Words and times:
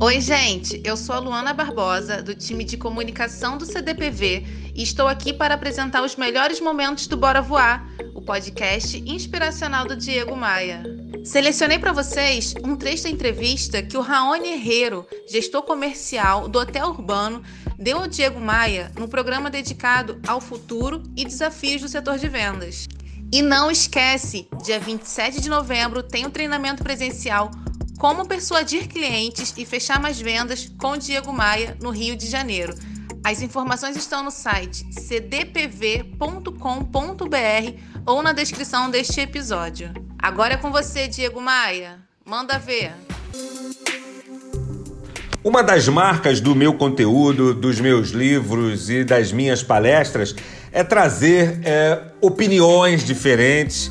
Oi, 0.00 0.20
gente. 0.20 0.80
Eu 0.84 0.96
sou 0.96 1.14
a 1.14 1.18
Luana 1.18 1.52
Barbosa, 1.52 2.22
do 2.22 2.34
time 2.34 2.64
de 2.64 2.76
comunicação 2.76 3.58
do 3.58 3.66
CDPV, 3.66 4.44
e 4.74 4.82
estou 4.82 5.06
aqui 5.06 5.32
para 5.32 5.54
apresentar 5.54 6.02
os 6.02 6.16
melhores 6.16 6.60
momentos 6.60 7.06
do 7.06 7.16
Bora 7.16 7.42
Voar, 7.42 7.86
o 8.14 8.22
podcast 8.22 8.96
inspiracional 9.04 9.86
do 9.86 9.96
Diego 9.96 10.36
Maia. 10.36 10.82
Selecionei 11.24 11.78
para 11.78 11.92
vocês 11.92 12.54
um 12.64 12.74
trecho 12.74 13.02
da 13.02 13.10
entrevista 13.10 13.82
que 13.82 13.96
o 13.96 14.00
Raoni 14.00 14.52
Herrero, 14.52 15.06
gestor 15.28 15.62
comercial 15.62 16.48
do 16.48 16.58
Hotel 16.58 16.86
Urbano, 16.86 17.42
deu 17.78 17.98
ao 17.98 18.06
Diego 18.06 18.40
Maia 18.40 18.90
no 18.96 19.08
programa 19.08 19.50
dedicado 19.50 20.20
ao 20.26 20.40
futuro 20.40 21.02
e 21.16 21.24
desafios 21.24 21.82
do 21.82 21.88
setor 21.88 22.18
de 22.18 22.28
vendas. 22.28 22.88
E 23.30 23.42
não 23.42 23.70
esquece, 23.70 24.48
dia 24.64 24.80
27 24.80 25.40
de 25.40 25.50
novembro 25.50 26.02
tem 26.02 26.24
o 26.24 26.28
um 26.28 26.30
treinamento 26.30 26.82
presencial 26.82 27.50
como 27.98 28.26
persuadir 28.26 28.86
clientes 28.86 29.52
e 29.56 29.66
fechar 29.66 30.00
mais 30.00 30.20
vendas 30.20 30.70
com 30.78 30.96
Diego 30.96 31.32
Maia, 31.32 31.76
no 31.82 31.90
Rio 31.90 32.16
de 32.16 32.26
Janeiro. 32.26 32.72
As 33.24 33.42
informações 33.42 33.96
estão 33.96 34.22
no 34.22 34.30
site 34.30 34.86
cdpv.com.br 34.92 36.52
ou 38.06 38.22
na 38.22 38.32
descrição 38.32 38.88
deste 38.88 39.20
episódio. 39.20 39.92
Agora 40.16 40.54
é 40.54 40.56
com 40.56 40.70
você, 40.70 41.08
Diego 41.08 41.40
Maia. 41.40 41.98
Manda 42.24 42.58
ver. 42.58 42.92
Uma 45.42 45.62
das 45.62 45.88
marcas 45.88 46.40
do 46.40 46.54
meu 46.54 46.74
conteúdo, 46.74 47.52
dos 47.54 47.80
meus 47.80 48.10
livros 48.10 48.90
e 48.90 49.02
das 49.02 49.32
minhas 49.32 49.62
palestras 49.62 50.34
é 50.70 50.84
trazer 50.84 51.60
é, 51.64 52.12
opiniões 52.20 53.04
diferentes 53.04 53.90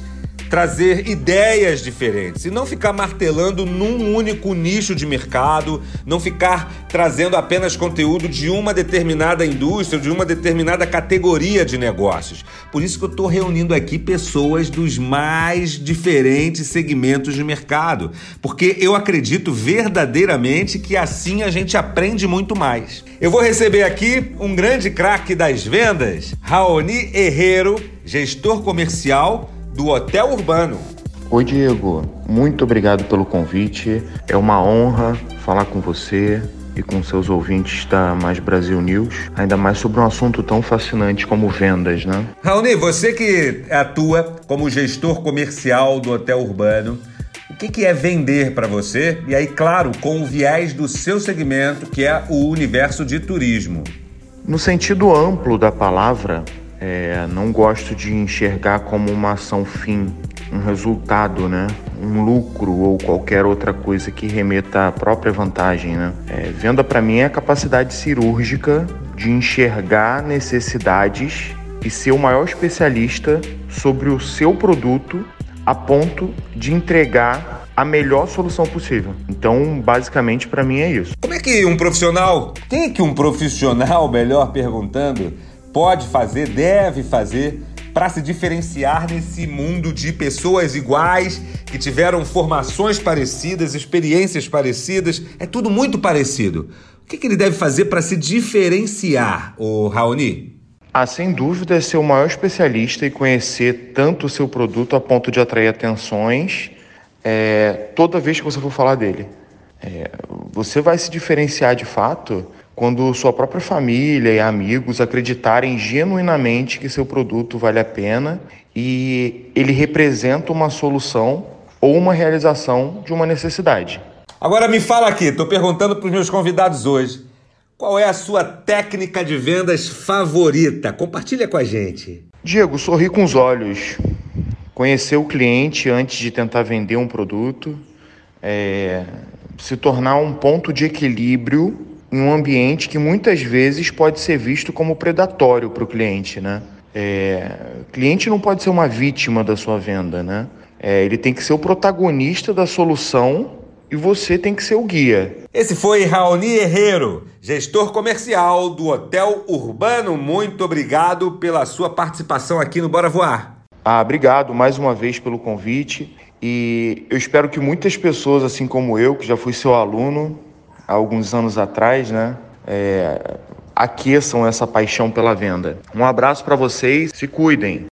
trazer 0.49 1.07
ideias 1.07 1.81
diferentes 1.81 2.45
e 2.45 2.51
não 2.51 2.65
ficar 2.65 2.93
martelando 2.93 3.65
num 3.65 4.15
único 4.15 4.53
nicho 4.53 4.95
de 4.95 5.05
mercado, 5.05 5.81
não 6.05 6.19
ficar 6.19 6.85
trazendo 6.89 7.35
apenas 7.35 7.75
conteúdo 7.75 8.27
de 8.27 8.49
uma 8.49 8.73
determinada 8.73 9.45
indústria, 9.45 9.99
de 9.99 10.09
uma 10.09 10.25
determinada 10.25 10.85
categoria 10.85 11.65
de 11.65 11.77
negócios. 11.77 12.43
Por 12.71 12.81
isso 12.81 12.97
que 12.97 13.05
eu 13.05 13.09
estou 13.09 13.27
reunindo 13.27 13.73
aqui 13.73 13.97
pessoas 13.97 14.69
dos 14.69 14.97
mais 14.97 15.71
diferentes 15.71 16.67
segmentos 16.67 17.33
de 17.33 17.43
mercado, 17.43 18.11
porque 18.41 18.77
eu 18.79 18.95
acredito 18.95 19.51
verdadeiramente 19.51 20.79
que 20.79 20.95
assim 20.95 21.43
a 21.43 21.49
gente 21.49 21.77
aprende 21.77 22.27
muito 22.27 22.55
mais. 22.55 23.03
Eu 23.19 23.31
vou 23.31 23.41
receber 23.41 23.83
aqui 23.83 24.31
um 24.39 24.55
grande 24.55 24.89
craque 24.89 25.35
das 25.35 25.65
vendas, 25.65 26.33
Raoni 26.41 27.11
Herrero, 27.13 27.81
gestor 28.05 28.61
comercial 28.61 29.51
do 29.77 29.89
Hotel 29.89 30.33
Urbano. 30.33 30.79
Oi, 31.29 31.43
Diego. 31.45 32.03
Muito 32.27 32.63
obrigado 32.63 33.03
pelo 33.03 33.23
convite. 33.23 34.01
É 34.27 34.35
uma 34.35 34.59
honra 34.59 35.15
falar 35.45 35.65
com 35.65 35.79
você 35.79 36.41
e 36.75 36.81
com 36.81 37.03
seus 37.03 37.29
ouvintes 37.29 37.85
da 37.85 38.15
Mais 38.15 38.39
Brasil 38.39 38.81
News, 38.81 39.29
ainda 39.35 39.55
mais 39.55 39.77
sobre 39.77 39.99
um 39.99 40.05
assunto 40.05 40.41
tão 40.41 40.63
fascinante 40.63 41.27
como 41.27 41.47
vendas, 41.47 42.05
né? 42.05 42.25
Raoni, 42.43 42.73
você 42.73 43.13
que 43.13 43.65
atua 43.69 44.37
como 44.47 44.67
gestor 44.67 45.21
comercial 45.21 45.99
do 45.99 46.11
Hotel 46.11 46.39
Urbano, 46.39 46.97
o 47.47 47.53
que, 47.53 47.85
é 47.85 47.93
vender 47.93 48.55
para 48.55 48.65
você? 48.65 49.19
E 49.27 49.35
aí, 49.35 49.45
claro, 49.45 49.91
com 50.01 50.21
o 50.21 50.25
viés 50.25 50.73
do 50.73 50.87
seu 50.87 51.19
segmento, 51.19 51.85
que 51.85 52.03
é 52.03 52.23
o 52.29 52.49
universo 52.49 53.05
de 53.05 53.19
turismo. 53.19 53.83
No 54.47 54.57
sentido 54.57 55.15
amplo 55.15 55.57
da 55.57 55.71
palavra, 55.71 56.43
é, 56.79 57.25
não 57.27 57.51
gosto 57.51 57.95
de 57.95 58.13
enxergar 58.13 58.79
como 58.79 59.11
uma 59.11 59.33
ação 59.33 59.65
fim, 59.65 60.13
um 60.51 60.59
resultado, 60.59 61.49
né? 61.49 61.67
um 62.01 62.23
lucro 62.23 62.71
ou 62.71 62.97
qualquer 62.97 63.45
outra 63.45 63.73
coisa 63.73 64.11
que 64.11 64.27
remeta 64.27 64.87
à 64.87 64.91
própria 64.91 65.31
vantagem. 65.31 65.95
Né? 65.95 66.13
É, 66.29 66.51
venda 66.51 66.83
para 66.83 67.01
mim 67.01 67.17
é 67.17 67.25
a 67.25 67.29
capacidade 67.29 67.93
cirúrgica 67.93 68.85
de 69.15 69.29
enxergar 69.29 70.21
necessidades 70.21 71.55
e 71.83 71.89
ser 71.89 72.11
o 72.11 72.19
maior 72.19 72.45
especialista 72.45 73.41
sobre 73.69 74.09
o 74.09 74.19
seu 74.19 74.53
produto 74.53 75.25
a 75.65 75.75
ponto 75.75 76.33
de 76.55 76.73
entregar 76.73 77.67
a 77.75 77.85
melhor 77.85 78.27
solução 78.27 78.65
possível. 78.65 79.13
Então, 79.29 79.79
basicamente, 79.79 80.47
para 80.47 80.63
mim 80.63 80.79
é 80.79 80.91
isso. 80.91 81.13
Como 81.21 81.33
é 81.33 81.39
que 81.39 81.63
um 81.65 81.77
profissional, 81.77 82.53
tem 82.67 82.91
que 82.91 83.01
um 83.01 83.13
profissional, 83.13 84.09
melhor 84.09 84.51
perguntando, 84.51 85.33
pode 85.77 86.07
fazer, 86.07 86.49
deve 86.49 87.03
fazer 87.03 87.61
para 87.93 88.09
se 88.09 88.19
diferenciar 88.19 89.05
nesse 89.07 89.45
mundo 89.45 89.93
de 89.93 90.11
pessoas 90.11 90.75
iguais, 90.75 91.39
que 91.67 91.77
tiveram 91.77 92.25
formações 92.25 92.97
parecidas, 92.97 93.75
experiências 93.75 94.47
parecidas, 94.47 95.21
é 95.37 95.45
tudo 95.45 95.69
muito 95.69 95.99
parecido. 95.99 96.71
O 97.03 97.05
que, 97.05 97.15
que 97.15 97.27
ele 97.27 97.35
deve 97.35 97.55
fazer 97.55 97.85
para 97.85 98.01
se 98.01 98.17
diferenciar, 98.17 99.53
o 99.55 99.87
Raoni? 99.87 100.59
Ah, 100.91 101.05
sem 101.05 101.31
dúvida, 101.31 101.75
é 101.75 101.79
ser 101.79 101.97
o 101.97 102.03
maior 102.03 102.25
especialista 102.25 103.05
e 103.05 103.11
conhecer 103.11 103.91
tanto 103.93 104.25
o 104.25 104.29
seu 104.29 104.47
produto 104.47 104.95
a 104.95 104.99
ponto 104.99 105.29
de 105.29 105.39
atrair 105.39 105.67
atenções 105.67 106.71
é, 107.23 107.91
toda 107.95 108.19
vez 108.19 108.39
que 108.39 108.45
você 108.45 108.59
for 108.59 108.71
falar 108.71 108.95
dele. 108.95 109.27
É, 109.79 110.09
você 110.51 110.81
vai 110.81 110.97
se 110.97 111.11
diferenciar 111.11 111.75
de 111.75 111.85
fato 111.85 112.47
quando 112.77 113.11
sua 113.15 113.33
própria 113.33 113.59
família 113.59 114.31
e 114.31 114.39
amigos 114.39 115.01
acreditarem 115.01 115.79
genuinamente 115.79 116.79
que 116.79 116.87
seu 116.87 117.03
produto 117.03 117.57
vale 117.57 117.79
a 117.79 117.83
pena 117.83 118.39
e 118.75 119.49
ele 119.55 119.71
representa 119.71 120.51
uma 120.51 120.69
solução 120.69 121.47
ou 121.81 121.97
uma 121.97 122.13
realização 122.13 123.01
de 123.03 123.11
uma 123.11 123.25
necessidade. 123.25 123.99
Agora 124.39 124.67
me 124.67 124.79
fala 124.79 125.07
aqui, 125.07 125.25
estou 125.25 125.47
perguntando 125.47 125.95
para 125.95 126.05
os 126.05 126.11
meus 126.11 126.29
convidados 126.29 126.85
hoje. 126.85 127.25
Qual 127.75 127.97
é 127.97 128.03
a 128.03 128.13
sua 128.13 128.43
técnica 128.43 129.25
de 129.25 129.35
vendas 129.37 129.87
favorita? 129.87 130.93
Compartilha 130.93 131.47
com 131.47 131.57
a 131.57 131.63
gente. 131.63 132.25
Diego, 132.43 132.77
sorrir 132.77 133.09
com 133.09 133.23
os 133.23 133.33
olhos. 133.33 133.97
Conhecer 134.75 135.15
o 135.15 135.25
cliente 135.25 135.89
antes 135.89 136.19
de 136.19 136.29
tentar 136.29 136.61
vender 136.61 136.95
um 136.95 137.07
produto. 137.07 137.75
É, 138.39 139.03
se 139.57 139.75
tornar 139.75 140.17
um 140.17 140.31
ponto 140.31 140.71
de 140.71 140.85
equilíbrio 140.85 141.86
em 142.11 142.21
um 142.21 142.31
ambiente 142.31 142.89
que 142.89 142.97
muitas 142.97 143.41
vezes 143.41 143.91
pode 143.91 144.19
ser 144.19 144.37
visto 144.37 144.71
como 144.71 144.95
predatório 144.95 145.69
para 145.69 145.83
o 145.83 145.87
cliente, 145.87 146.39
né? 146.39 146.61
É, 146.95 147.51
o 147.81 147.91
cliente 147.91 148.29
não 148.29 148.39
pode 148.39 148.63
ser 148.63 148.69
uma 148.69 148.87
vítima 148.87 149.43
da 149.43 149.55
sua 149.55 149.77
venda, 149.77 150.23
né? 150.23 150.47
É, 150.79 151.03
ele 151.03 151.17
tem 151.17 151.33
que 151.33 151.43
ser 151.43 151.53
o 151.53 151.59
protagonista 151.59 152.53
da 152.53 152.65
solução 152.65 153.57
e 153.89 153.95
você 153.95 154.37
tem 154.37 154.53
que 154.53 154.63
ser 154.63 154.75
o 154.75 154.83
guia. 154.83 155.37
Esse 155.53 155.75
foi 155.75 156.05
Raoni 156.05 156.55
Herrero, 156.55 157.25
gestor 157.41 157.91
comercial 157.91 158.69
do 158.69 158.87
Hotel 158.87 159.43
Urbano. 159.47 160.17
Muito 160.17 160.63
obrigado 160.63 161.33
pela 161.33 161.65
sua 161.65 161.89
participação 161.89 162.59
aqui 162.59 162.81
no 162.81 162.89
Bora 162.89 163.09
Voar. 163.09 163.57
Ah, 163.83 164.01
obrigado 164.01 164.53
mais 164.53 164.77
uma 164.77 164.93
vez 164.93 165.17
pelo 165.19 165.39
convite 165.39 166.15
e 166.41 167.05
eu 167.09 167.17
espero 167.17 167.49
que 167.49 167.59
muitas 167.59 167.95
pessoas, 167.95 168.43
assim 168.43 168.67
como 168.67 168.99
eu, 168.99 169.15
que 169.15 169.25
já 169.25 169.37
fui 169.37 169.53
seu 169.53 169.73
aluno, 169.73 170.37
há 170.87 170.93
alguns 170.93 171.33
anos 171.33 171.57
atrás, 171.57 172.09
né? 172.09 172.35
É, 172.65 173.35
aqueçam 173.75 174.47
essa 174.47 174.65
paixão 174.65 175.11
pela 175.11 175.35
venda. 175.35 175.77
Um 175.93 176.03
abraço 176.03 176.43
para 176.43 176.55
vocês, 176.55 177.11
se 177.13 177.27
cuidem. 177.27 177.85